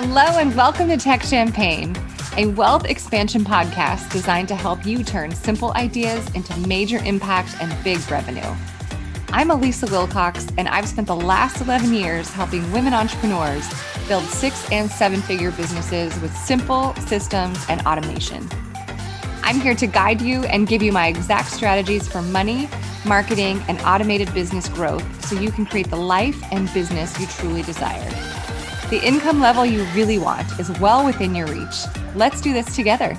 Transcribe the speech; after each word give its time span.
Hello, 0.00 0.38
and 0.38 0.54
welcome 0.54 0.86
to 0.90 0.96
Tech 0.96 1.24
Champagne, 1.24 1.92
a 2.36 2.46
wealth 2.46 2.84
expansion 2.84 3.42
podcast 3.42 4.08
designed 4.12 4.46
to 4.46 4.54
help 4.54 4.86
you 4.86 5.02
turn 5.02 5.34
simple 5.34 5.72
ideas 5.72 6.24
into 6.36 6.56
major 6.68 6.98
impact 6.98 7.56
and 7.60 7.74
big 7.82 7.98
revenue. 8.08 8.54
I'm 9.30 9.48
Alisa 9.48 9.90
Wilcox, 9.90 10.46
and 10.56 10.68
I've 10.68 10.86
spent 10.86 11.08
the 11.08 11.16
last 11.16 11.60
11 11.60 11.92
years 11.92 12.30
helping 12.30 12.70
women 12.70 12.94
entrepreneurs 12.94 13.68
build 14.06 14.22
six 14.22 14.70
and 14.70 14.88
seven 14.88 15.20
figure 15.20 15.50
businesses 15.50 16.16
with 16.20 16.32
simple 16.32 16.94
systems 17.08 17.58
and 17.68 17.80
automation. 17.84 18.48
I'm 19.42 19.60
here 19.60 19.74
to 19.74 19.88
guide 19.88 20.22
you 20.22 20.44
and 20.44 20.68
give 20.68 20.80
you 20.80 20.92
my 20.92 21.08
exact 21.08 21.50
strategies 21.50 22.06
for 22.06 22.22
money, 22.22 22.68
marketing, 23.04 23.60
and 23.66 23.80
automated 23.80 24.32
business 24.32 24.68
growth 24.68 25.26
so 25.26 25.34
you 25.40 25.50
can 25.50 25.66
create 25.66 25.90
the 25.90 25.96
life 25.96 26.40
and 26.52 26.72
business 26.72 27.18
you 27.18 27.26
truly 27.26 27.62
desire. 27.62 28.08
The 28.90 29.06
income 29.06 29.38
level 29.38 29.66
you 29.66 29.84
really 29.94 30.16
want 30.16 30.58
is 30.58 30.70
well 30.80 31.04
within 31.04 31.34
your 31.34 31.46
reach. 31.46 31.84
Let's 32.14 32.40
do 32.40 32.54
this 32.54 32.74
together. 32.74 33.12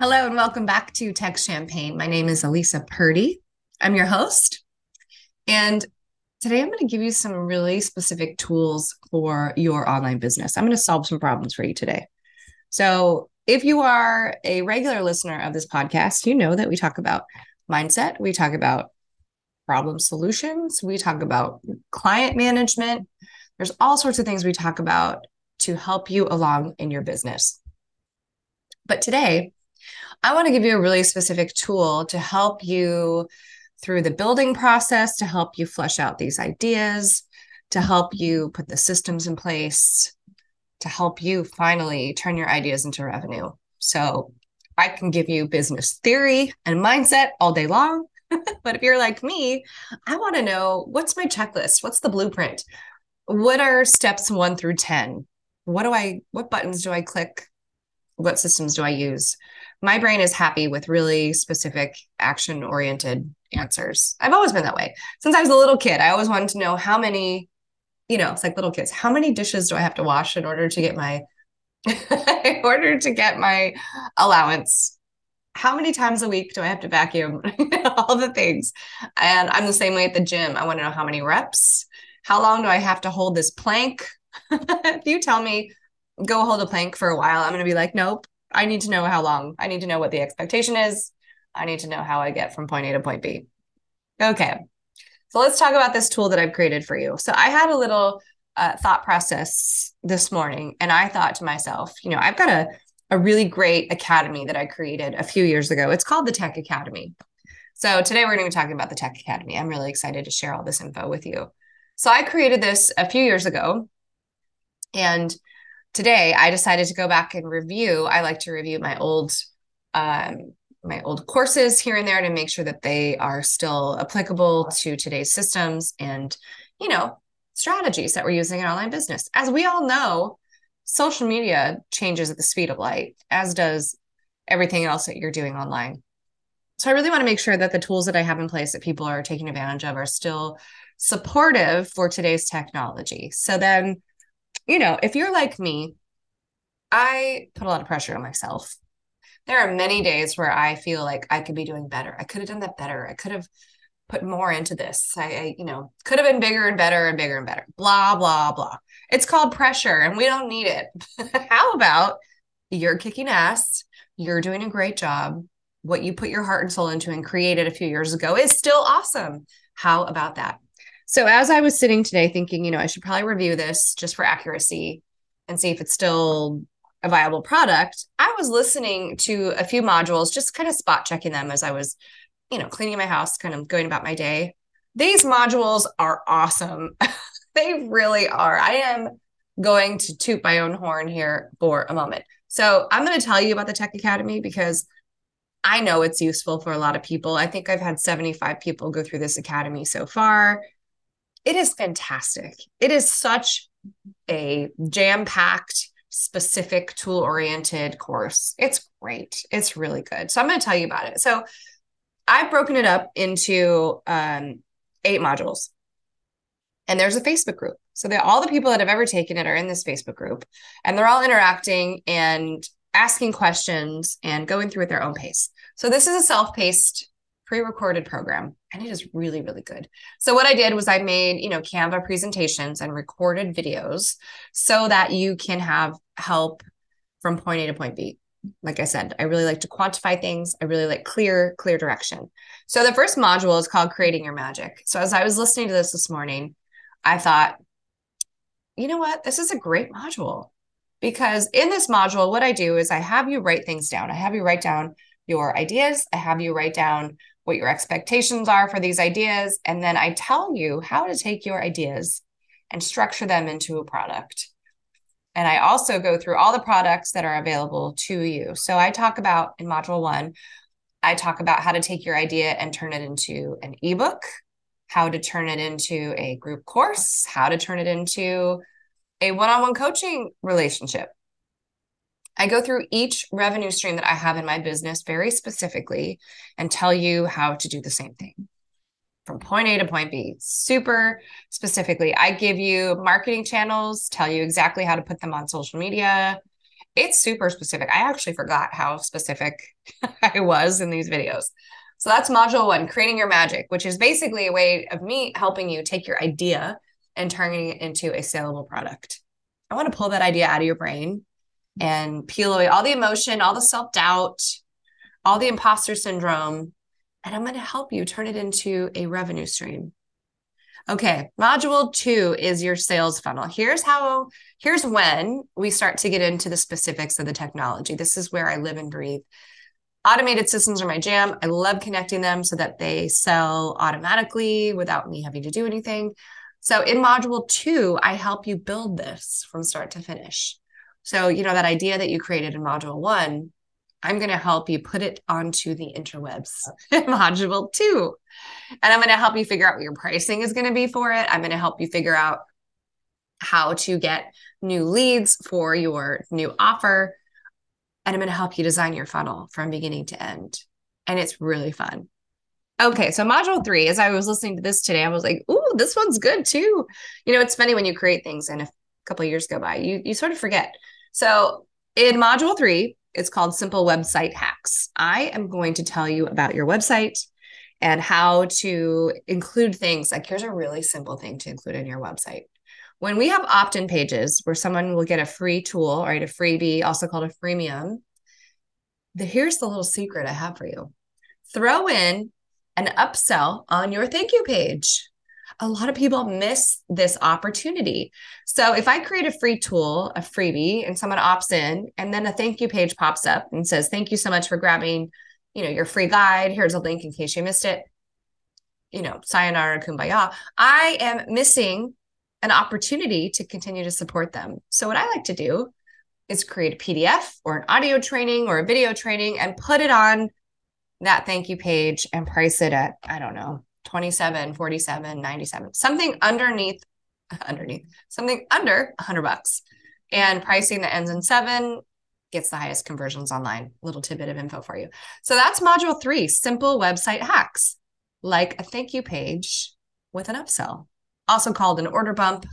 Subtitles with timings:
[0.00, 1.98] Hello, and welcome back to Tech Champagne.
[1.98, 3.42] My name is Alisa Purdy.
[3.78, 4.64] I'm your host.
[5.46, 5.84] And
[6.40, 10.56] today I'm going to give you some really specific tools for your online business.
[10.56, 12.06] I'm going to solve some problems for you today.
[12.70, 16.96] So, if you are a regular listener of this podcast, you know that we talk
[16.96, 17.24] about
[17.70, 18.86] mindset, we talk about
[19.66, 23.06] problem solutions, we talk about client management,
[23.60, 25.26] there's all sorts of things we talk about
[25.58, 27.60] to help you along in your business.
[28.86, 29.52] But today,
[30.22, 33.28] I want to give you a really specific tool to help you
[33.82, 37.22] through the building process, to help you flesh out these ideas,
[37.72, 40.16] to help you put the systems in place,
[40.80, 43.50] to help you finally turn your ideas into revenue.
[43.78, 44.32] So
[44.78, 48.06] I can give you business theory and mindset all day long.
[48.62, 49.64] but if you're like me,
[50.06, 51.82] I want to know what's my checklist?
[51.82, 52.64] What's the blueprint?
[53.30, 55.26] What are steps one through 10?
[55.64, 57.46] What do I, what buttons do I click?
[58.16, 59.36] What systems do I use?
[59.80, 64.16] My brain is happy with really specific action oriented answers.
[64.20, 64.94] I've always been that way.
[65.20, 67.48] Since I was a little kid, I always wanted to know how many,
[68.08, 70.44] you know, it's like little kids, how many dishes do I have to wash in
[70.44, 71.22] order to get my,
[72.44, 73.74] in order to get my
[74.18, 74.98] allowance?
[75.54, 77.42] How many times a week do I have to vacuum?
[77.84, 78.72] All the things.
[79.16, 80.56] And I'm the same way at the gym.
[80.56, 81.86] I want to know how many reps
[82.30, 84.06] how long do I have to hold this plank?
[84.52, 85.72] if you tell me
[86.24, 88.28] go hold a plank for a while, I'm going to be like, nope.
[88.52, 89.56] I need to know how long.
[89.58, 91.10] I need to know what the expectation is.
[91.56, 93.46] I need to know how I get from point A to point B.
[94.22, 94.60] Okay.
[95.30, 97.16] So let's talk about this tool that I've created for you.
[97.18, 98.22] So I had a little
[98.56, 102.68] uh, thought process this morning, and I thought to myself, you know, I've got a,
[103.10, 105.90] a really great academy that I created a few years ago.
[105.90, 107.12] It's called the Tech Academy.
[107.74, 109.58] So today we're going to be talking about the Tech Academy.
[109.58, 111.50] I'm really excited to share all this info with you.
[112.00, 113.86] So I created this a few years ago.
[114.94, 115.36] And
[115.92, 118.06] today I decided to go back and review.
[118.06, 119.36] I like to review my old
[119.92, 124.70] um, my old courses here and there to make sure that they are still applicable
[124.78, 126.34] to today's systems and
[126.80, 127.18] you know
[127.52, 130.38] strategies that we're using in online business as we all know
[130.84, 133.98] social media changes at the speed of light as does
[134.48, 136.02] everything else that you're doing online
[136.78, 138.72] so i really want to make sure that the tools that i have in place
[138.72, 140.56] that people are taking advantage of are still
[141.00, 143.30] supportive for today's technology.
[143.32, 144.02] So then,
[144.66, 145.94] you know, if you're like me,
[146.92, 148.76] I put a lot of pressure on myself.
[149.46, 152.14] There are many days where I feel like I could be doing better.
[152.18, 153.08] I could have done that better.
[153.08, 153.48] I could have
[154.10, 155.14] put more into this.
[155.16, 157.66] I, I, you know, could have been bigger and better and bigger and better.
[157.78, 158.76] Blah, blah, blah.
[159.10, 160.86] It's called pressure and we don't need it.
[161.48, 162.18] How about
[162.70, 163.84] you're kicking ass?
[164.18, 165.46] You're doing a great job.
[165.80, 168.50] What you put your heart and soul into and created a few years ago is
[168.50, 169.46] still awesome.
[169.72, 170.58] How about that?
[171.10, 174.14] So as I was sitting today thinking, you know, I should probably review this just
[174.14, 175.02] for accuracy
[175.48, 176.62] and see if it's still
[177.02, 181.32] a viable product, I was listening to a few modules, just kind of spot checking
[181.32, 181.96] them as I was,
[182.52, 184.54] you know, cleaning my house, kind of going about my day.
[184.94, 186.90] These modules are awesome.
[187.56, 188.56] they really are.
[188.56, 189.08] I am
[189.60, 192.22] going to toot my own horn here for a moment.
[192.46, 194.86] So I'm going to tell you about the Tech Academy because
[195.64, 197.34] I know it's useful for a lot of people.
[197.34, 200.62] I think I've had 75 people go through this academy so far
[201.44, 202.54] it is fantastic.
[202.78, 203.68] It is such
[204.28, 208.54] a jam packed, specific tool oriented course.
[208.58, 209.44] It's great.
[209.50, 210.30] It's really good.
[210.30, 211.20] So I'm going to tell you about it.
[211.20, 211.44] So
[212.28, 214.62] I've broken it up into um,
[215.04, 215.70] eight modules,
[216.86, 217.76] and there's a Facebook group.
[217.94, 220.44] So all the people that have ever taken it are in this Facebook group,
[220.84, 222.62] and they're all interacting and
[222.94, 225.50] asking questions and going through at their own pace.
[225.76, 227.09] So this is a self-paced
[227.50, 229.88] pre-recorded program and it is really really good.
[230.20, 234.14] So what i did was i made you know canva presentations and recorded videos
[234.52, 236.62] so that you can have help
[237.22, 238.18] from point a to point b.
[238.62, 240.54] Like i said i really like to quantify things.
[240.62, 242.30] I really like clear clear direction.
[242.68, 244.82] So the first module is called creating your magic.
[244.86, 246.54] So as i was listening to this this morning
[247.02, 247.56] i thought
[248.76, 249.24] you know what?
[249.24, 250.50] This is a great module.
[251.00, 254.08] Because in this module what i do is i have you write things down.
[254.08, 254.94] I have you write down
[255.30, 256.06] your ideas.
[256.12, 257.16] I have you write down
[257.50, 259.58] what your expectations are for these ideas.
[259.64, 262.22] And then I tell you how to take your ideas
[262.70, 264.48] and structure them into a product.
[265.34, 268.54] And I also go through all the products that are available to you.
[268.54, 270.34] So I talk about in module one,
[271.02, 274.22] I talk about how to take your idea and turn it into an ebook,
[274.86, 278.60] how to turn it into a group course, how to turn it into
[279.20, 281.08] a one on one coaching relationship.
[282.36, 286.18] I go through each revenue stream that I have in my business very specifically
[286.56, 288.48] and tell you how to do the same thing
[289.30, 292.16] from point A to point B, super specifically.
[292.16, 296.40] I give you marketing channels, tell you exactly how to put them on social media.
[296.96, 297.88] It's super specific.
[297.94, 299.60] I actually forgot how specific
[300.22, 301.44] I was in these videos.
[301.98, 305.68] So that's module one, creating your magic, which is basically a way of me helping
[305.68, 306.78] you take your idea
[307.14, 309.20] and turning it into a saleable product.
[309.70, 311.24] I want to pull that idea out of your brain
[311.80, 314.40] and peel away all the emotion, all the self doubt,
[315.24, 316.72] all the imposter syndrome,
[317.24, 319.92] and I'm going to help you turn it into a revenue stream.
[320.88, 323.44] Okay, module two is your sales funnel.
[323.44, 324.28] Here's how,
[324.58, 327.94] here's when we start to get into the specifics of the technology.
[327.94, 329.20] This is where I live and breathe.
[330.08, 331.36] Automated systems are my jam.
[331.42, 336.14] I love connecting them so that they sell automatically without me having to do anything.
[336.60, 340.59] So in module two, I help you build this from start to finish.
[341.02, 343.52] So, you know, that idea that you created in module one,
[344.02, 348.14] I'm going to help you put it onto the interwebs module two.
[348.82, 350.86] And I'm going to help you figure out what your pricing is going to be
[350.86, 351.26] for it.
[351.28, 352.40] I'm going to help you figure out
[353.38, 354.32] how to get
[354.62, 357.16] new leads for your new offer.
[358.06, 360.58] And I'm going to help you design your funnel from beginning to end.
[361.06, 362.08] And it's really fun.
[362.80, 365.72] Okay, so module three, as I was listening to this today, I was like, ooh,
[365.74, 366.86] this one's good too.
[367.26, 368.68] You know, it's funny when you create things and a
[369.06, 370.74] couple years go by, you you sort of forget.
[371.12, 371.66] So
[371.96, 374.90] in module three, it's called Simple Website Hacks.
[374.96, 377.18] I am going to tell you about your website
[377.80, 382.00] and how to include things like here's a really simple thing to include in your
[382.00, 382.42] website.
[382.98, 386.22] When we have opt in pages where someone will get a free tool, right?
[386.22, 388.02] A freebie, also called a freemium,
[389.14, 390.92] the, here's the little secret I have for you
[391.52, 392.30] throw in
[392.76, 395.09] an upsell on your thank you page
[395.60, 398.12] a lot of people miss this opportunity.
[398.46, 402.26] So if I create a free tool, a freebie, and someone opts in, and then
[402.26, 405.10] a thank you page pops up and says, "Thank you so much for grabbing,
[405.54, 406.52] you know, your free guide.
[406.52, 407.84] Here's a link in case you missed it."
[408.90, 410.32] You know, sayonara, kumbaya.
[410.56, 411.94] I am missing
[412.42, 414.58] an opportunity to continue to support them.
[414.70, 415.68] So what I like to do
[416.28, 419.90] is create a PDF or an audio training or a video training and put it
[419.90, 420.30] on
[421.02, 426.16] that thank you page and price it at I don't know 27, 47, 97, something
[426.22, 426.82] underneath,
[427.46, 429.62] underneath, something under 100 bucks.
[430.12, 431.80] And pricing that ends in seven
[432.32, 433.72] gets the highest conversions online.
[433.82, 434.88] Little tidbit of info for you.
[435.22, 437.76] So that's module three simple website hacks,
[438.22, 439.72] like a thank you page
[440.12, 440.86] with an upsell,
[441.28, 442.46] also called an order bump,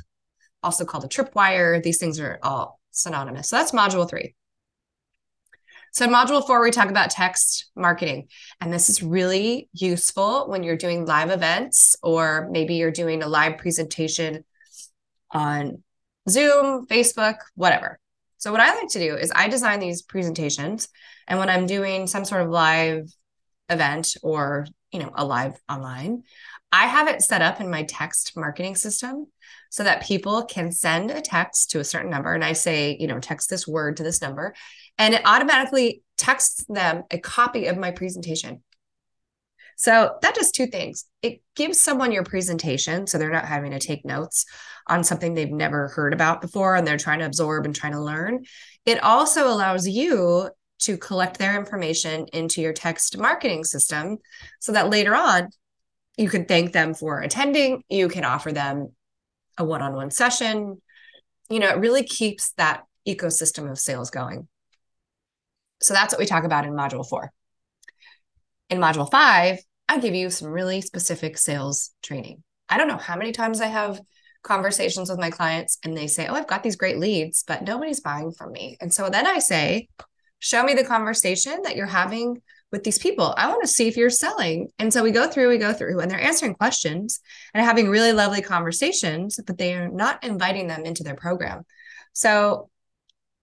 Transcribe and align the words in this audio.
also 0.64 0.86
called 0.86 1.04
a 1.04 1.08
tripwire. 1.08 1.82
These 1.82 1.98
things 1.98 2.20
are 2.20 2.40
all 2.44 2.80
synonymous. 2.92 3.50
So 3.50 3.58
that's 3.58 3.72
module 3.72 4.10
three. 4.10 4.36
So, 5.98 6.06
in 6.06 6.12
module 6.12 6.46
four, 6.46 6.62
we 6.62 6.70
talk 6.70 6.92
about 6.92 7.10
text 7.10 7.72
marketing. 7.76 8.28
And 8.62 8.72
this 8.72 8.88
is 8.88 9.02
really 9.02 9.68
useful 9.74 10.48
when 10.48 10.62
you're 10.62 10.78
doing 10.78 11.08
live 11.08 11.32
events 11.32 11.96
or 12.04 12.48
maybe 12.52 12.76
you're 12.76 12.92
doing 12.92 13.24
a 13.24 13.28
live 13.28 13.58
presentation 13.58 14.46
on 15.32 15.82
Zoom, 16.30 16.86
Facebook, 16.86 17.38
whatever. 17.56 18.00
So, 18.38 18.52
what 18.52 18.62
I 18.62 18.76
like 18.76 18.90
to 18.90 19.00
do 19.00 19.16
is 19.16 19.32
I 19.34 19.48
design 19.48 19.80
these 19.80 20.04
presentations. 20.04 20.88
And 21.28 21.40
when 21.40 21.50
I'm 21.50 21.66
doing 21.66 22.06
some 22.06 22.26
sort 22.26 22.44
of 22.44 22.50
live 22.50 23.12
event 23.68 24.18
or 24.22 24.68
you 24.92 25.00
know 25.00 25.12
a 25.16 25.26
live 25.26 25.60
online 25.70 26.24
i 26.72 26.86
have 26.86 27.08
it 27.08 27.22
set 27.22 27.42
up 27.42 27.60
in 27.60 27.70
my 27.70 27.84
text 27.84 28.38
marketing 28.38 28.76
system 28.76 29.28
so 29.70 29.84
that 29.84 30.04
people 30.04 30.46
can 30.46 30.72
send 30.72 31.12
a 31.12 31.22
text 31.22 31.72
to 31.72 31.80
a 31.80 31.84
certain 31.84 32.10
number 32.10 32.34
and 32.34 32.44
i 32.44 32.54
say 32.54 32.96
you 32.98 33.08
know 33.08 33.20
text 33.20 33.50
this 33.50 33.68
word 33.68 33.98
to 33.98 34.04
this 34.04 34.22
number 34.22 34.54
and 34.98 35.14
it 35.14 35.22
automatically 35.26 36.04
texts 36.18 36.66
them 36.68 37.04
a 37.12 37.20
copy 37.20 37.68
of 37.68 37.78
my 37.78 37.92
presentation. 37.92 38.64
So 39.78 40.16
that 40.24 40.34
does 40.34 40.52
two 40.52 40.66
things. 40.66 41.06
It 41.22 41.42
gives 41.56 41.80
someone 41.80 42.12
your 42.12 42.24
presentation 42.24 43.06
so 43.06 43.18
they're 43.18 43.30
not 43.30 43.46
having 43.46 43.72
to 43.72 43.80
take 43.80 44.04
notes 44.04 44.46
on 44.88 45.04
something 45.04 45.34
they've 45.34 45.52
never 45.52 45.90
heard 45.90 46.14
about 46.14 46.42
before 46.42 46.76
and 46.76 46.88
they're 46.88 46.98
trying 46.98 47.20
to 47.20 47.26
absorb 47.26 47.66
and 47.66 47.76
trying 47.76 47.92
to 47.92 48.02
learn. 48.02 48.44
It 48.86 49.04
also 49.04 49.48
allows 49.48 49.88
you 49.88 50.50
to 50.80 50.98
collect 50.98 51.38
their 51.38 51.58
information 51.60 52.26
into 52.34 52.62
your 52.62 52.74
text 52.74 53.18
marketing 53.18 53.64
system 53.64 54.18
so 54.60 54.72
that 54.72 54.90
later 54.90 55.16
on 55.16 55.50
you 56.18 56.30
can 56.30 56.46
thank 56.46 56.74
them 56.74 56.96
for 56.96 57.22
attending, 57.22 57.84
you 57.88 58.10
can 58.10 58.26
offer 58.26 58.52
them 58.52 58.92
a 59.60 59.64
one-on-one 59.64 60.10
session. 60.10 60.82
You 61.50 61.60
know, 61.60 61.70
it 61.70 61.78
really 61.78 62.04
keeps 62.04 62.52
that 62.54 62.84
ecosystem 63.08 63.70
of 63.70 63.78
sales 63.78 64.10
going. 64.10 64.48
So 65.82 65.94
that's 65.94 66.14
what 66.14 66.20
we 66.20 66.26
talk 66.26 66.44
about 66.44 66.66
in 66.66 66.74
module 66.74 67.08
four. 67.08 67.32
In 68.70 68.80
module 68.80 69.10
five, 69.10 69.60
I 69.88 70.00
give 70.00 70.16
you 70.16 70.30
some 70.30 70.50
really 70.50 70.82
specific 70.82 71.38
sales 71.38 71.92
training. 72.04 72.44
I 72.70 72.78
don't 72.78 72.88
know 72.88 72.98
how 72.98 73.16
many 73.16 73.32
times 73.32 73.62
I 73.62 73.68
have 73.68 74.02
conversations 74.44 75.10
with 75.10 75.20
my 75.20 75.30
clients 75.30 75.78
and 75.84 75.96
they 75.96 76.08
say, 76.08 76.28
Oh, 76.28 76.34
I've 76.34 76.48
got 76.48 76.64
these 76.64 76.76
great 76.76 76.98
leads, 76.98 77.44
but 77.44 77.64
nobody's 77.64 78.02
buying 78.02 78.32
from 78.32 78.52
me. 78.52 78.78
And 78.82 78.94
so 78.94 79.10
then 79.10 79.28
I 79.28 79.40
say, 79.40 79.90
Show 80.40 80.64
me 80.64 80.74
the 80.74 80.84
conversation 80.84 81.62
that 81.64 81.76
you're 81.76 81.88
having 81.88 82.42
with 82.72 82.84
these 82.84 83.00
people. 83.00 83.34
I 83.38 83.48
want 83.48 83.62
to 83.62 83.68
see 83.68 83.88
if 83.88 83.98
you're 83.98 84.10
selling. 84.10 84.70
And 84.78 84.92
so 84.92 85.02
we 85.02 85.12
go 85.12 85.28
through, 85.28 85.50
we 85.50 85.58
go 85.58 85.74
through, 85.74 86.00
and 86.00 86.12
they're 86.12 86.20
answering 86.20 86.54
questions 86.54 87.22
and 87.54 87.66
having 87.66 87.90
really 87.90 88.12
lovely 88.12 88.42
conversations, 88.42 89.40
but 89.46 89.58
they 89.58 89.74
are 89.74 89.90
not 89.90 90.24
inviting 90.24 90.68
them 90.68 90.86
into 90.86 91.04
their 91.04 91.16
program. 91.16 91.64
So 92.14 92.70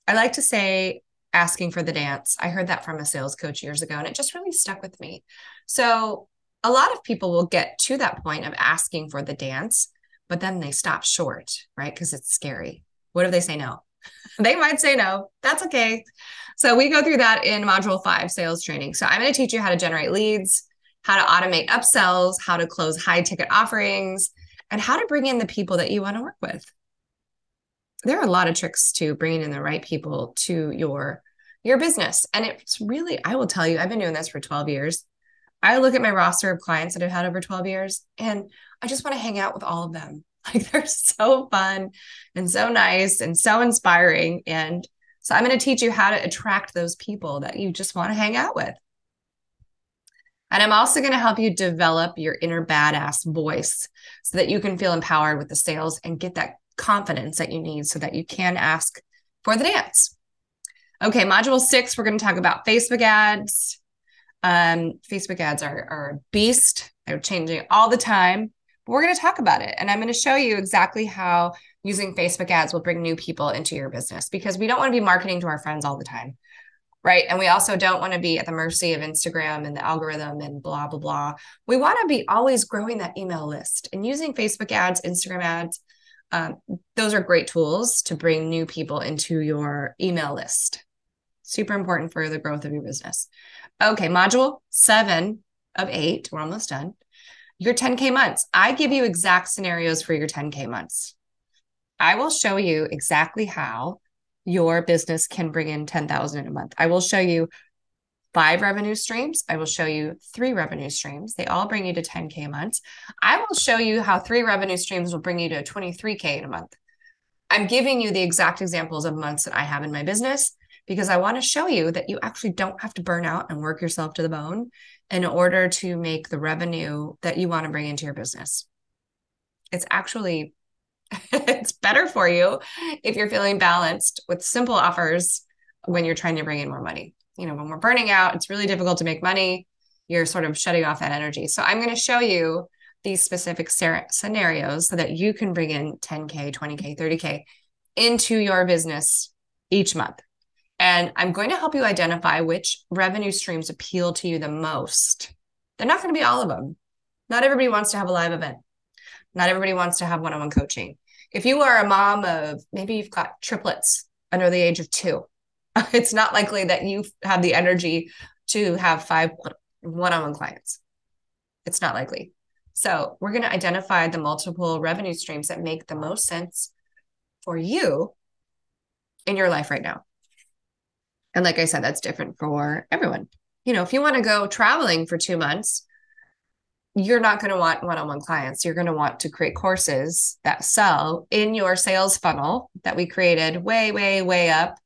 I 0.07 0.14
like 0.14 0.35
to 0.35 0.43
say, 0.43 1.00
asking 1.35 1.73
for 1.73 1.83
the 1.83 1.93
dance. 1.93 2.37
I 2.41 2.49
heard 2.49 2.69
that 2.69 2.85
from 2.85 2.99
a 2.99 3.05
sales 3.05 3.35
coach 3.35 3.62
years 3.62 3.83
ago 3.83 3.97
and 3.97 4.07
it 4.07 4.14
just 4.14 4.35
really 4.35 4.53
stuck 4.53 4.81
with 4.81 4.99
me. 5.00 5.25
So, 5.67 6.29
a 6.62 6.71
lot 6.71 6.93
of 6.93 7.03
people 7.03 7.31
will 7.31 7.45
get 7.45 7.79
to 7.79 7.99
that 7.99 8.23
point 8.25 8.47
of 8.47 8.55
asking 8.57 9.11
for 9.11 9.21
the 9.21 9.35
dance, 9.35 9.88
but 10.31 10.41
then 10.41 10.61
they 10.61 10.71
stop 10.71 11.05
short, 11.05 11.50
right? 11.76 11.95
Because 11.95 12.14
it's 12.14 12.33
scary. 12.33 12.85
What 13.12 13.26
if 13.26 13.33
they 13.33 13.41
say 13.41 13.57
no? 13.57 13.83
they 14.38 14.57
might 14.57 14.81
say 14.81 14.97
no. 14.97 15.29
That's 15.43 15.62
okay. 15.64 16.05
So, 16.57 16.76
we 16.76 16.88
go 16.88 17.03
through 17.03 17.19
that 17.19 17.45
in 17.45 17.64
module 17.64 18.03
five 18.03 18.31
sales 18.31 18.62
training. 18.62 18.95
So, 18.95 19.05
I'm 19.07 19.21
going 19.21 19.33
to 19.33 19.37
teach 19.37 19.53
you 19.53 19.61
how 19.61 19.71
to 19.71 19.76
generate 19.76 20.12
leads, 20.12 20.67
how 21.03 21.17
to 21.17 21.31
automate 21.31 21.69
upsells, 21.69 22.37
how 22.45 22.57
to 22.57 22.67
close 22.67 23.03
high 23.03 23.21
ticket 23.21 23.49
offerings, 23.50 24.31
and 24.71 24.81
how 24.81 24.99
to 24.99 25.07
bring 25.07 25.26
in 25.26 25.38
the 25.38 25.47
people 25.47 25.76
that 25.76 25.91
you 25.91 26.00
want 26.00 26.17
to 26.17 26.23
work 26.23 26.37
with. 26.41 26.64
There 28.04 28.18
are 28.18 28.26
a 28.26 28.30
lot 28.30 28.49
of 28.49 28.54
tricks 28.54 28.92
to 28.92 29.14
bringing 29.14 29.42
in 29.42 29.50
the 29.50 29.62
right 29.62 29.82
people 29.82 30.34
to 30.37 30.70
your 30.70 31.23
your 31.64 31.78
business. 31.78 32.26
And 32.32 32.44
it's 32.44 32.80
really, 32.80 33.25
I 33.25 33.37
will 33.37 33.46
tell 33.46 33.66
you, 33.66 33.78
I've 33.78 33.88
been 33.88 33.99
doing 33.99 34.12
this 34.12 34.28
for 34.28 34.38
12 34.38 34.68
years. 34.68 35.04
I 35.62 35.78
look 35.78 35.94
at 35.94 36.02
my 36.02 36.11
roster 36.11 36.50
of 36.50 36.61
clients 36.61 36.94
that 36.94 37.02
I've 37.02 37.11
had 37.11 37.25
over 37.25 37.40
12 37.40 37.66
years 37.66 38.04
and 38.18 38.50
I 38.82 38.87
just 38.87 39.02
want 39.02 39.14
to 39.16 39.20
hang 39.20 39.38
out 39.38 39.54
with 39.54 39.64
all 39.64 39.84
of 39.84 39.92
them. 39.92 40.25
Like 40.52 40.70
they're 40.70 40.84
so 40.84 41.49
fun 41.50 41.92
and 42.34 42.50
so 42.50 42.68
nice 42.68 43.23
and 43.23 43.34
so 43.34 43.62
inspiring. 43.62 44.42
And 44.46 44.87
so 45.20 45.34
I'm 45.34 45.42
going 45.42 45.58
to 45.58 45.64
teach 45.64 45.80
you 45.80 45.90
how 45.90 46.11
to 46.11 46.23
attract 46.23 46.75
those 46.75 46.96
people 46.96 47.40
that 47.40 47.58
you 47.58 47.73
just 47.73 47.94
want 47.94 48.11
to 48.11 48.14
hang 48.14 48.37
out 48.37 48.54
with. 48.54 48.75
And 50.50 50.62
I'm 50.62 50.70
also 50.70 51.00
going 51.00 51.12
to 51.12 51.18
help 51.18 51.38
you 51.38 51.56
develop 51.56 52.18
your 52.18 52.37
inner 52.42 52.62
badass 52.64 53.25
voice 53.25 53.88
so 54.23 54.37
that 54.37 54.50
you 54.50 54.61
can 54.61 54.76
feel 54.76 54.92
empowered 54.92 55.38
with 55.38 55.49
the 55.49 55.56
sales 55.56 55.99
and 56.04 56.20
get 56.20 56.34
that 56.34 56.56
confidence 56.76 57.38
that 57.38 57.52
you 57.52 57.61
need 57.61 57.87
so 57.87 57.99
that 57.99 58.14
you 58.14 58.25
can 58.25 58.57
ask 58.57 59.00
for 59.45 59.57
the 59.57 59.64
dance. 59.64 60.16
Okay, 61.02 61.25
module 61.25 61.61
six, 61.61 61.99
we're 61.99 62.04
going 62.04 62.19
to 62.19 62.25
talk 62.25 62.37
about 62.37 62.66
Facebook 62.66 63.00
ads. 63.00 63.81
Um, 64.43 64.95
Facebook 65.11 65.40
ads 65.40 65.62
are, 65.62 65.87
are 65.90 66.11
a 66.11 66.21
beast, 66.31 66.93
they're 67.07 67.19
changing 67.19 67.62
all 67.71 67.88
the 67.88 67.97
time. 67.97 68.52
But 68.87 68.93
we're 68.93 69.02
going 69.02 69.14
to 69.14 69.21
talk 69.21 69.38
about 69.38 69.62
it. 69.62 69.75
And 69.78 69.90
I'm 69.90 69.99
going 69.99 70.12
to 70.12 70.19
show 70.19 70.37
you 70.37 70.57
exactly 70.57 71.07
how 71.07 71.54
using 71.83 72.14
Facebook 72.14 72.50
ads 72.50 72.73
will 72.73 72.83
bring 72.83 73.00
new 73.00 73.16
people 73.16 73.49
into 73.49 73.75
your 73.75 73.88
business 73.88 74.28
because 74.28 74.59
we 74.59 74.66
don't 74.66 74.78
want 74.78 74.93
to 74.93 75.00
be 75.00 75.04
marketing 75.04 75.40
to 75.40 75.47
our 75.47 75.59
friends 75.59 75.85
all 75.85 75.97
the 75.97 76.04
time. 76.04 76.37
Right. 77.02 77.25
And 77.28 77.38
we 77.38 77.49
also 77.49 77.76
don't 77.76 78.00
want 78.00 78.14
to 78.14 78.19
be 78.19 78.38
at 78.38 78.47
the 78.47 78.52
mercy 78.52 78.95
of 78.95 79.02
Instagram 79.02 79.66
and 79.66 79.76
the 79.76 79.85
algorithm 79.85 80.40
and 80.40 80.62
blah, 80.62 80.88
blah, 80.88 80.99
blah. 80.99 81.35
We 81.66 81.76
want 81.76 81.99
to 82.00 82.07
be 82.07 82.26
always 82.28 82.64
growing 82.64 82.99
that 82.99 83.16
email 83.19 83.47
list 83.47 83.88
and 83.93 84.07
using 84.07 84.33
Facebook 84.33 84.73
ads, 84.73 85.02
Instagram 85.02 85.43
ads. 85.43 85.81
Um, 86.33 86.57
those 86.97 87.14
are 87.14 87.21
great 87.21 87.47
tools 87.47 88.02
to 88.02 88.16
bring 88.16 88.49
new 88.49 88.66
people 88.66 89.00
into 89.00 89.40
your 89.40 89.95
email 90.00 90.35
list. 90.35 90.85
Super 91.43 91.75
important 91.75 92.12
for 92.12 92.28
the 92.28 92.38
growth 92.38 92.64
of 92.64 92.73
your 92.73 92.83
business. 92.83 93.28
Okay, 93.83 94.09
module 94.09 94.59
seven 94.71 95.45
of 95.76 95.88
eight, 95.90 96.28
we're 96.33 96.40
almost 96.40 96.71
done. 96.71 96.95
Your 97.59 97.75
10K 97.75 98.12
months. 98.12 98.49
I 98.52 98.73
give 98.73 98.93
you 98.93 99.04
exact 99.04 99.49
scenarios 99.49 100.02
for 100.02 100.14
your 100.14 100.26
10K 100.26 100.69
months. 100.69 101.14
I 102.00 102.16
will 102.16 102.31
show 102.31 102.57
you 102.57 102.88
exactly 102.90 103.45
how 103.45 104.00
your 104.45 104.83
business 104.83 105.26
can 105.26 105.50
bring 105.50 105.69
in 105.69 105.87
10,000 105.87 106.40
in 106.40 106.47
a 106.47 106.50
month. 106.50 106.75
I 106.76 106.87
will 106.87 107.00
show 107.00 107.21
you 107.21 107.49
five 108.35 108.61
revenue 108.61 108.97
streams. 108.97 109.45
I 109.49 109.57
will 109.57 109.64
show 109.64 109.87
you 109.87 110.17
three 110.35 110.53
revenue 110.53 110.91
streams. 110.91 111.35
They 111.35 111.47
all 111.47 111.69
bring 111.69 111.87
you 111.87 111.95
to 111.95 112.03
10K 112.03 112.45
a 112.45 112.49
month. 112.49 112.81
I 113.23 113.38
will 113.38 113.57
show 113.57 113.79
you 113.79 114.03
how 114.03 114.19
three 114.19 114.43
revenue 114.43 114.76
streams 114.76 115.12
will 115.12 115.21
bring 115.21 115.38
you 115.38 115.49
to 115.50 115.62
23K 115.62 116.38
in 116.38 116.45
a 116.45 116.49
month. 116.49 116.73
I'm 117.49 117.69
giving 117.69 118.00
you 118.00 118.11
the 118.11 118.23
exact 118.23 118.61
examples 118.61 119.05
of 119.05 119.14
months 119.14 119.45
that 119.45 119.55
I 119.55 119.62
have 119.62 119.85
in 119.85 119.93
my 119.93 120.03
business 120.03 120.57
because 120.87 121.09
I 121.09 121.19
want 121.19 121.37
to 121.37 121.49
show 121.49 121.69
you 121.69 121.93
that 121.93 122.11
you 122.11 122.19
actually 122.23 122.53
don't 122.53 122.81
have 122.83 122.93
to 122.95 123.03
burn 123.03 123.25
out 123.25 123.47
and 123.50 123.61
work 123.61 123.81
yourself 123.81 124.14
to 124.14 124.23
the 124.23 124.29
bone 124.29 124.71
in 125.11 125.25
order 125.25 125.69
to 125.69 125.97
make 125.97 126.29
the 126.29 126.38
revenue 126.38 127.14
that 127.23 127.38
you 127.38 127.49
want 127.49 127.64
to 127.64 127.71
bring 127.71 127.87
into 127.87 128.05
your 128.05 128.14
business. 128.14 128.67
It's 129.71 129.87
actually 129.91 130.55
it's 131.33 131.73
better 131.73 132.09
for 132.09 132.29
you 132.29 132.59
if 133.03 133.14
you're 133.14 133.31
feeling 133.31 133.59
balanced 133.59 134.25
with 134.29 134.43
simple 134.43 134.75
offers 134.75 135.43
when 135.87 136.05
you're 136.05 136.14
trying 136.14 136.37
to 136.37 136.45
bring 136.45 136.61
in 136.61 136.69
more 136.69 136.83
money. 136.83 137.14
You 137.37 137.47
know, 137.47 137.55
when 137.55 137.69
we're 137.69 137.79
burning 137.79 138.11
out, 138.11 138.35
it's 138.35 138.50
really 138.50 138.67
difficult 138.67 138.99
to 138.99 139.05
make 139.05 139.23
money. 139.23 139.67
You're 140.09 140.26
sort 140.26 140.45
of 140.45 140.59
shutting 140.59 140.85
off 140.85 141.00
that 141.00 141.12
energy. 141.12 141.49
So 141.49 141.62
I'm 141.62 141.79
going 141.79 141.91
to 141.91 141.97
show 141.97 142.21
you 142.21 142.69
these 143.03 143.23
specific 143.23 143.69
scenarios 143.71 144.88
so 144.88 144.97
that 144.97 145.12
you 145.12 145.35
can 145.35 145.53
bring 145.53 145.71
in 145.71 145.97
10K, 145.99 146.55
20K, 146.55 146.99
30K 146.99 147.43
into 147.97 148.37
your 148.37 148.64
business 148.67 149.33
each 149.71 149.95
month. 149.95 150.21
And 150.79 151.12
I'm 151.17 151.33
going 151.33 151.50
to 151.50 151.57
help 151.57 151.75
you 151.75 151.85
identify 151.85 152.41
which 152.41 152.83
revenue 152.91 153.31
streams 153.31 153.71
appeal 153.71 154.12
to 154.14 154.29
you 154.29 154.38
the 154.38 154.49
most. 154.49 155.33
They're 155.79 155.87
not 155.87 156.03
going 156.03 156.14
to 156.14 156.19
be 156.19 156.25
all 156.25 156.43
of 156.43 156.49
them. 156.49 156.76
Not 157.29 157.45
everybody 157.45 157.69
wants 157.69 157.93
to 157.93 157.99
have 157.99 158.09
a 158.09 158.12
live 158.12 158.33
event. 158.33 158.59
Not 159.35 159.49
everybody 159.49 159.73
wants 159.73 159.99
to 159.99 160.07
have 160.07 160.21
one 160.21 160.33
on 160.33 160.41
one 160.41 160.50
coaching. 160.50 160.97
If 161.33 161.47
you 161.47 161.62
are 161.62 161.79
a 161.79 161.88
mom 161.88 162.25
of 162.25 162.62
maybe 162.73 162.95
you've 162.95 163.11
got 163.11 163.41
triplets 163.41 164.07
under 164.31 164.50
the 164.50 164.61
age 164.61 164.81
of 164.81 164.91
two, 164.91 165.25
it's 165.93 166.12
not 166.12 166.33
likely 166.33 166.64
that 166.64 166.85
you 166.85 167.04
have 167.23 167.43
the 167.43 167.54
energy 167.54 168.11
to 168.49 168.75
have 168.75 169.04
five 169.04 169.31
one 169.81 170.12
on 170.12 170.23
one 170.23 170.35
clients. 170.35 170.81
It's 171.66 171.81
not 171.81 171.95
likely. 171.95 172.33
So, 172.75 173.16
we're 173.21 173.31
going 173.31 173.43
to 173.43 173.52
identify 173.52 174.09
the 174.09 174.19
multiple 174.19 174.81
revenue 174.81 175.14
streams 175.14 175.49
that 175.49 175.61
make 175.62 175.87
the 175.87 175.95
most 175.95 176.26
sense 176.26 176.73
for 177.43 177.57
you 177.57 178.12
in 179.26 179.37
your 179.37 179.49
life 179.49 179.71
right 179.71 179.83
now. 179.83 180.04
And 181.35 181.45
like 181.45 181.59
I 181.59 181.64
said, 181.66 181.83
that's 181.83 182.00
different 182.00 182.38
for 182.38 182.87
everyone. 182.90 183.28
You 183.64 183.73
know, 183.73 183.83
if 183.83 183.93
you 183.93 184.00
want 184.00 184.16
to 184.16 184.23
go 184.23 184.47
traveling 184.47 185.07
for 185.07 185.19
two 185.19 185.37
months, 185.37 185.87
you're 186.95 187.21
not 187.21 187.40
going 187.40 187.50
to 187.50 187.59
want 187.59 187.83
one 187.83 187.99
on 187.99 188.07
one 188.07 188.21
clients. 188.21 188.64
You're 188.64 188.75
going 188.75 188.87
to 188.87 188.93
want 188.93 189.21
to 189.21 189.28
create 189.28 189.57
courses 189.57 190.38
that 190.45 190.64
sell 190.64 191.26
in 191.31 191.54
your 191.54 191.75
sales 191.76 192.19
funnel 192.19 192.71
that 192.85 192.97
we 192.97 193.07
created 193.07 193.64
way, 193.64 193.90
way, 193.90 194.23
way 194.23 194.50
up 194.50 194.78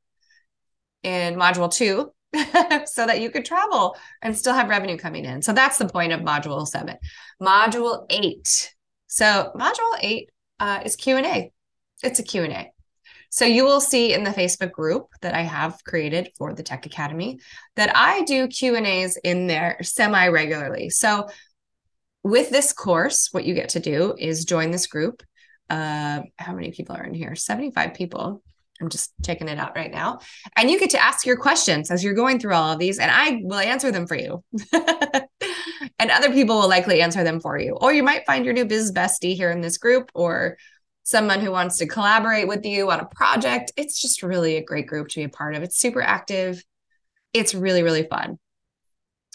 in 1.02 1.35
module 1.35 1.73
two 1.73 2.12
so 2.87 3.07
that 3.07 3.21
you 3.21 3.31
could 3.31 3.45
travel 3.45 3.97
and 4.23 4.37
still 4.37 4.55
have 4.55 4.69
revenue 4.69 4.97
coming 4.97 5.25
in. 5.25 5.43
So 5.43 5.52
that's 5.52 5.78
the 5.78 5.88
point 5.88 6.12
of 6.12 6.21
module 6.21 6.67
seven. 6.67 6.97
Module 7.40 8.07
eight. 8.11 8.75
So 9.07 9.52
module 9.57 9.99
eight 10.00 10.31
uh, 10.61 10.81
is 10.85 10.97
Q&A. 10.97 11.52
It's 12.02 12.19
a 12.19 12.23
Q&A. 12.23 12.73
So 13.31 13.45
you 13.45 13.64
will 13.64 13.81
see 13.81 14.14
in 14.14 14.25
the 14.25 14.31
Facebook 14.31 14.73
group 14.73 15.09
that 15.21 15.35
I 15.35 15.43
have 15.43 15.83
created 15.85 16.31
for 16.37 16.55
the 16.55 16.62
Tech 16.62 16.87
Academy 16.87 17.40
that 17.76 17.95
I 17.95 18.23
do 18.23 18.49
Q&As 18.49 19.17
in 19.19 19.47
there 19.47 19.78
semi 19.83 20.28
regularly. 20.28 20.90
So 20.90 21.28
with 22.23 22.50
this 22.50 22.73
course, 22.73 23.28
what 23.33 23.45
you 23.45 23.55
get 23.55 23.71
to 23.71 23.81
do 23.81 24.14
is 24.19 24.45
join 24.45 24.71
this 24.71 24.87
group. 24.87 25.23
Uh, 25.69 26.23
how 26.37 26.55
many 26.55 26.73
people 26.73 26.97
are 26.97 27.05
in 27.05 27.14
here? 27.14 27.35
75 27.35 27.95
people. 27.95 28.43
I'm 28.80 28.88
just 28.88 29.12
checking 29.25 29.49
it 29.49 29.58
out 29.58 29.75
right 29.76 29.90
now. 29.90 30.20
And 30.56 30.70
you 30.70 30.78
get 30.78 30.90
to 30.90 31.02
ask 31.02 31.26
your 31.26 31.37
questions 31.37 31.90
as 31.90 32.04
you're 32.04 32.14
going 32.14 32.38
through 32.38 32.54
all 32.54 32.73
of 32.73 32.78
these, 32.78 32.99
and 32.99 33.11
I 33.11 33.40
will 33.42 33.58
answer 33.58 33.90
them 33.90 34.06
for 34.06 34.16
you. 34.16 34.42
and 34.73 36.11
other 36.11 36.32
people 36.32 36.61
will 36.61 36.68
likely 36.68 37.02
answer 37.02 37.25
them 37.25 37.40
for 37.40 37.58
you. 37.58 37.76
Or 37.80 37.92
you 37.92 38.02
might 38.02 38.26
find 38.26 38.44
your 38.44 38.54
new 38.54 38.64
biz 38.64 38.92
bestie 38.92 39.35
here 39.35 39.50
in 39.50 39.61
this 39.61 39.78
group, 39.78 40.11
or 40.14 40.56
someone 41.02 41.40
who 41.40 41.50
wants 41.50 41.78
to 41.78 41.87
collaborate 41.87 42.47
with 42.47 42.64
you 42.64 42.90
on 42.90 43.00
a 43.00 43.06
project. 43.06 43.73
It's 43.76 44.00
just 44.00 44.23
really 44.23 44.56
a 44.56 44.64
great 44.64 44.87
group 44.87 45.08
to 45.08 45.20
be 45.20 45.25
a 45.25 45.28
part 45.28 45.54
of. 45.54 45.62
It's 45.62 45.78
super 45.78 46.02
active. 46.02 46.62
It's 47.32 47.54
really, 47.54 47.82
really 47.82 48.06
fun. 48.06 48.38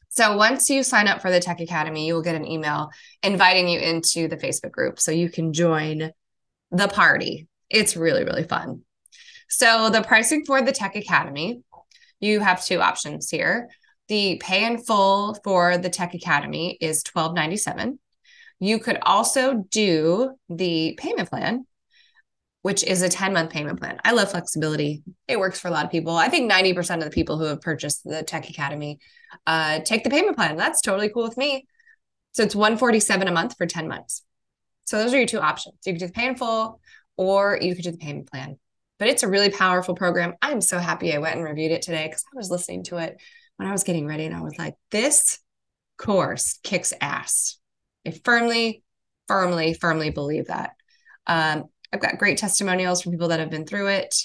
So 0.10 0.38
once 0.38 0.70
you 0.70 0.84
sign 0.84 1.08
up 1.08 1.24
for 1.24 1.32
the 1.32 1.40
Tech 1.40 1.60
Academy, 1.60 2.06
you 2.06 2.14
will 2.14 2.22
get 2.22 2.36
an 2.36 2.46
email 2.46 2.92
inviting 3.24 3.68
you 3.68 3.80
into 3.80 4.28
the 4.28 4.38
Facebook 4.38 4.72
group 4.72 5.00
so 5.00 5.12
you 5.12 5.28
can 5.28 5.52
join 5.54 6.12
the 6.70 6.88
party. 6.88 7.48
It's 7.72 7.98
really, 7.98 8.24
really 8.24 8.44
fun. 8.44 8.84
So 9.50 9.90
the 9.90 10.02
pricing 10.02 10.46
for 10.46 10.62
the 10.62 10.72
Tech 10.72 10.96
Academy, 10.96 11.62
you 12.20 12.40
have 12.40 12.64
two 12.64 12.80
options 12.82 13.30
here. 13.30 13.70
The 14.08 14.38
pay 14.42 14.66
in 14.66 14.78
full 14.78 15.38
for 15.44 15.78
the 15.78 15.90
Tech 15.90 16.14
Academy 16.14 16.78
is 16.80 17.04
$12.97. 17.04 17.98
You 18.60 18.80
could 18.80 18.98
also 19.02 19.66
do 19.70 20.36
the 20.50 20.98
payment 20.98 21.30
plan, 21.30 21.66
which 22.62 22.84
is 22.84 23.02
a 23.02 23.10
10 23.10 23.34
month 23.34 23.52
payment 23.52 23.80
plan. 23.80 24.00
I 24.04 24.12
love 24.12 24.32
flexibility. 24.32 25.04
It 25.28 25.40
works 25.40 25.60
for 25.60 25.68
a 25.68 25.72
lot 25.72 25.86
of 25.86 25.92
people. 25.92 26.16
I 26.16 26.30
think 26.30 26.52
90% 26.52 26.98
of 26.98 27.04
the 27.04 27.10
people 27.10 27.38
who 27.38 27.46
have 27.46 27.62
purchased 27.62 28.04
the 28.04 28.24
Tech 28.24 28.50
Academy 28.50 29.00
uh, 29.48 29.80
take 29.80 30.04
the 30.04 30.10
payment 30.10 30.38
plan. 30.38 30.56
That's 30.56 30.82
totally 30.82 31.10
cool 31.10 31.24
with 31.24 31.38
me. 31.38 31.68
So 32.34 32.44
it's 32.44 32.56
147 32.56 33.28
a 33.28 33.32
month 33.32 33.58
for 33.58 33.66
10 33.66 33.88
months. 33.88 34.24
So 34.86 34.98
those 34.98 35.14
are 35.14 35.18
your 35.18 35.28
two 35.28 35.40
options. 35.40 35.76
You 35.86 35.94
could 35.94 36.00
do 36.00 36.08
the 36.08 36.14
pay 36.14 36.28
in 36.28 36.36
full 36.36 36.80
or 37.16 37.60
you 37.62 37.76
could 37.76 37.84
do 37.84 37.92
the 37.92 37.98
payment 37.98 38.30
plan. 38.32 38.58
But 39.00 39.08
it's 39.08 39.24
a 39.24 39.28
really 39.28 39.50
powerful 39.50 39.96
program. 39.96 40.36
I'm 40.42 40.62
so 40.62 40.78
happy 40.78 41.14
I 41.14 41.18
went 41.18 41.36
and 41.36 41.44
reviewed 41.44 41.72
it 41.72 41.82
today 41.82 42.08
because 42.08 42.24
I 42.34 42.38
was 42.38 42.52
listening 42.52 42.84
to 42.86 42.98
it 42.98 43.18
when 43.58 43.68
I 43.68 43.72
was 43.72 43.84
getting 43.84 44.08
ready 44.08 44.26
and 44.26 44.36
I 44.36 44.42
was 44.42 44.58
like, 44.58 44.76
this 44.92 45.40
course 45.98 46.60
kicks 46.64 46.94
ass. 47.02 47.58
I 48.06 48.12
firmly, 48.24 48.84
firmly, 49.28 49.74
firmly 49.74 50.10
believe 50.10 50.48
that. 50.48 50.72
Um, 51.28 51.66
I've 51.92 52.02
got 52.02 52.18
great 52.18 52.38
testimonials 52.38 53.02
from 53.02 53.12
people 53.12 53.30
that 53.30 53.40
have 53.40 53.50
been 53.50 53.66
through 53.66 53.88
it. 53.88 54.16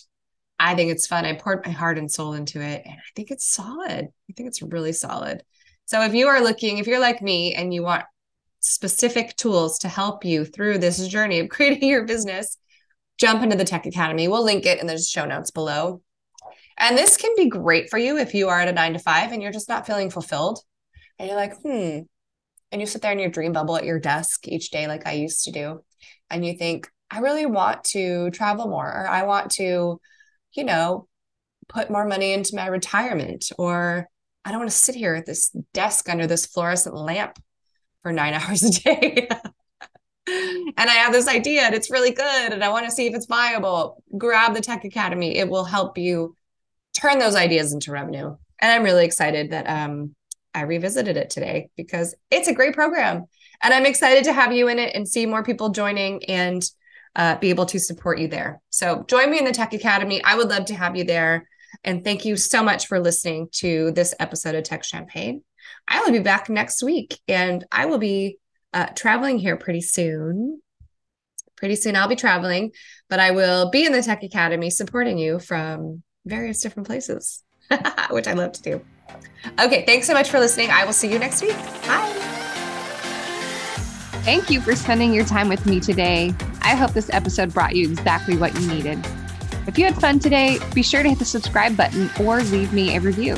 I 0.58 0.74
think 0.74 0.90
it's 0.90 1.06
fun. 1.06 1.24
I 1.24 1.34
poured 1.34 1.64
my 1.64 1.72
heart 1.72 1.98
and 1.98 2.10
soul 2.10 2.32
into 2.32 2.60
it, 2.60 2.82
and 2.84 2.94
I 2.94 3.10
think 3.14 3.30
it's 3.30 3.48
solid. 3.48 4.06
I 4.06 4.32
think 4.32 4.48
it's 4.48 4.62
really 4.62 4.92
solid. 4.92 5.44
So 5.84 6.02
if 6.02 6.14
you 6.14 6.28
are 6.28 6.42
looking, 6.42 6.78
if 6.78 6.86
you're 6.86 6.98
like 6.98 7.22
me 7.22 7.54
and 7.54 7.72
you 7.72 7.82
want 7.82 8.04
specific 8.60 9.36
tools 9.36 9.78
to 9.80 9.88
help 9.88 10.24
you 10.24 10.44
through 10.44 10.78
this 10.78 11.06
journey 11.06 11.38
of 11.38 11.48
creating 11.50 11.88
your 11.88 12.04
business, 12.04 12.56
jump 13.18 13.42
into 13.42 13.56
the 13.56 13.64
Tech 13.64 13.86
Academy. 13.86 14.28
We'll 14.28 14.44
link 14.44 14.66
it 14.66 14.80
in 14.80 14.86
the 14.86 14.98
show 14.98 15.24
notes 15.24 15.50
below. 15.50 16.02
And 16.76 16.96
this 16.96 17.16
can 17.16 17.32
be 17.36 17.48
great 17.48 17.90
for 17.90 17.98
you 17.98 18.18
if 18.18 18.34
you 18.34 18.48
are 18.48 18.60
at 18.60 18.68
a 18.68 18.72
nine 18.72 18.92
to 18.92 18.98
five 18.98 19.32
and 19.32 19.42
you're 19.42 19.52
just 19.52 19.68
not 19.68 19.86
feeling 19.86 20.10
fulfilled. 20.10 20.60
And 21.18 21.28
you're 21.28 21.36
like, 21.36 21.60
hmm, 21.60 22.00
and 22.70 22.80
you 22.80 22.86
sit 22.86 23.02
there 23.02 23.12
in 23.12 23.18
your 23.18 23.30
dream 23.30 23.52
bubble 23.52 23.76
at 23.76 23.84
your 23.84 23.98
desk 23.98 24.46
each 24.46 24.70
day 24.70 24.86
like 24.86 25.06
I 25.06 25.12
used 25.12 25.44
to 25.44 25.52
do 25.52 25.82
and 26.30 26.44
you 26.44 26.56
think 26.56 26.88
I 27.10 27.20
really 27.20 27.46
want 27.46 27.84
to 27.84 28.30
travel 28.30 28.68
more, 28.68 28.86
or 28.86 29.08
I 29.08 29.22
want 29.22 29.52
to, 29.52 30.00
you 30.52 30.64
know, 30.64 31.08
put 31.68 31.90
more 31.90 32.06
money 32.06 32.32
into 32.32 32.56
my 32.56 32.66
retirement, 32.66 33.50
or 33.58 34.08
I 34.44 34.50
don't 34.50 34.60
want 34.60 34.70
to 34.70 34.76
sit 34.76 34.94
here 34.94 35.14
at 35.14 35.26
this 35.26 35.54
desk 35.72 36.08
under 36.08 36.26
this 36.26 36.46
fluorescent 36.46 36.94
lamp 36.94 37.38
for 38.02 38.12
nine 38.12 38.34
hours 38.34 38.62
a 38.62 38.70
day. 38.70 39.28
and 40.76 40.90
I 40.90 40.94
have 40.94 41.12
this 41.12 41.28
idea 41.28 41.62
and 41.62 41.74
it's 41.74 41.90
really 41.90 42.10
good 42.10 42.52
and 42.52 42.62
I 42.62 42.68
want 42.68 42.86
to 42.86 42.90
see 42.90 43.06
if 43.06 43.14
it's 43.14 43.26
viable. 43.26 44.02
Grab 44.16 44.54
the 44.54 44.60
Tech 44.60 44.84
Academy. 44.84 45.36
It 45.36 45.48
will 45.48 45.64
help 45.64 45.96
you 45.96 46.36
turn 46.98 47.18
those 47.18 47.34
ideas 47.34 47.72
into 47.72 47.92
revenue. 47.92 48.36
And 48.60 48.72
I'm 48.72 48.82
really 48.82 49.04
excited 49.04 49.50
that 49.50 49.68
um, 49.68 50.14
I 50.54 50.62
revisited 50.62 51.16
it 51.16 51.30
today 51.30 51.70
because 51.76 52.14
it's 52.30 52.48
a 52.48 52.54
great 52.54 52.74
program. 52.74 53.26
And 53.62 53.74
I'm 53.74 53.86
excited 53.86 54.24
to 54.24 54.32
have 54.32 54.52
you 54.52 54.68
in 54.68 54.78
it 54.78 54.94
and 54.94 55.08
see 55.08 55.26
more 55.26 55.42
people 55.42 55.70
joining 55.70 56.24
and 56.24 56.62
uh, 57.16 57.36
be 57.36 57.50
able 57.50 57.66
to 57.66 57.80
support 57.80 58.18
you 58.18 58.28
there. 58.28 58.60
So 58.70 59.04
join 59.08 59.30
me 59.30 59.38
in 59.38 59.44
the 59.44 59.52
Tech 59.52 59.72
Academy. 59.72 60.22
I 60.22 60.36
would 60.36 60.48
love 60.48 60.66
to 60.66 60.74
have 60.74 60.96
you 60.96 61.04
there. 61.04 61.48
And 61.84 62.04
thank 62.04 62.24
you 62.24 62.36
so 62.36 62.62
much 62.62 62.86
for 62.86 63.00
listening 63.00 63.48
to 63.52 63.92
this 63.92 64.14
episode 64.20 64.54
of 64.54 64.64
Tech 64.64 64.84
Champagne. 64.84 65.42
I 65.86 66.00
will 66.00 66.12
be 66.12 66.20
back 66.20 66.48
next 66.48 66.82
week 66.82 67.18
and 67.28 67.64
I 67.70 67.86
will 67.86 67.98
be 67.98 68.38
uh, 68.72 68.86
traveling 68.94 69.38
here 69.38 69.56
pretty 69.56 69.80
soon. 69.80 70.60
Pretty 71.56 71.76
soon 71.76 71.96
I'll 71.96 72.08
be 72.08 72.16
traveling, 72.16 72.72
but 73.08 73.18
I 73.18 73.32
will 73.32 73.70
be 73.70 73.84
in 73.84 73.92
the 73.92 74.02
Tech 74.02 74.22
Academy 74.22 74.70
supporting 74.70 75.18
you 75.18 75.38
from 75.40 76.02
various 76.24 76.60
different 76.60 76.86
places, 76.86 77.42
which 78.10 78.28
I 78.28 78.34
love 78.34 78.52
to 78.52 78.62
do. 78.62 78.84
Okay, 79.58 79.84
thanks 79.84 80.06
so 80.06 80.14
much 80.14 80.30
for 80.30 80.38
listening. 80.38 80.70
I 80.70 80.84
will 80.84 80.92
see 80.92 81.10
you 81.10 81.18
next 81.18 81.42
week. 81.42 81.56
Bye. 81.86 82.14
Thank 84.22 84.50
you 84.50 84.60
for 84.60 84.76
spending 84.76 85.14
your 85.14 85.24
time 85.24 85.48
with 85.48 85.64
me 85.64 85.80
today. 85.80 86.34
I 86.60 86.74
hope 86.74 86.92
this 86.92 87.08
episode 87.10 87.54
brought 87.54 87.74
you 87.74 87.90
exactly 87.90 88.36
what 88.36 88.54
you 88.60 88.68
needed. 88.68 89.04
If 89.66 89.78
you 89.78 89.84
had 89.84 89.98
fun 90.00 90.18
today, 90.18 90.58
be 90.74 90.82
sure 90.82 91.02
to 91.02 91.08
hit 91.08 91.18
the 91.18 91.24
subscribe 91.24 91.76
button 91.76 92.10
or 92.20 92.42
leave 92.42 92.72
me 92.72 92.96
a 92.96 93.00
review. 93.00 93.36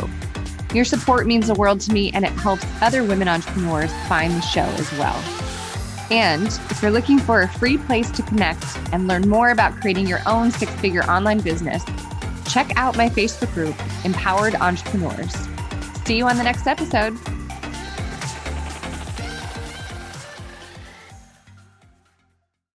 Your 0.73 0.85
support 0.85 1.27
means 1.27 1.49
the 1.49 1.55
world 1.55 1.81
to 1.83 1.93
me 1.93 2.11
and 2.13 2.25
it 2.25 2.33
helps 2.33 2.65
other 2.81 3.03
women 3.03 3.29
entrepreneurs 3.29 3.93
find 4.09 4.33
the 4.33 4.41
show 4.41 4.63
as 4.63 4.91
well. 4.93 5.17
And 6.11 6.47
if 6.71 6.83
you're 6.83 6.91
looking 6.91 7.19
for 7.19 7.43
a 7.43 7.49
free 7.49 7.77
place 7.77 8.11
to 8.13 8.23
connect 8.23 8.65
and 8.93 9.07
learn 9.07 9.29
more 9.29 9.51
about 9.51 9.81
creating 9.81 10.07
your 10.07 10.21
own 10.27 10.51
six 10.51 10.73
figure 10.75 11.03
online 11.05 11.41
business, 11.41 11.85
check 12.47 12.73
out 12.77 12.97
my 12.97 13.09
Facebook 13.09 13.53
group, 13.55 13.77
Empowered 14.05 14.55
Entrepreneurs. 14.57 15.35
See 16.05 16.17
you 16.17 16.27
on 16.27 16.37
the 16.37 16.45
next 16.45 16.67
episode. 16.67 17.17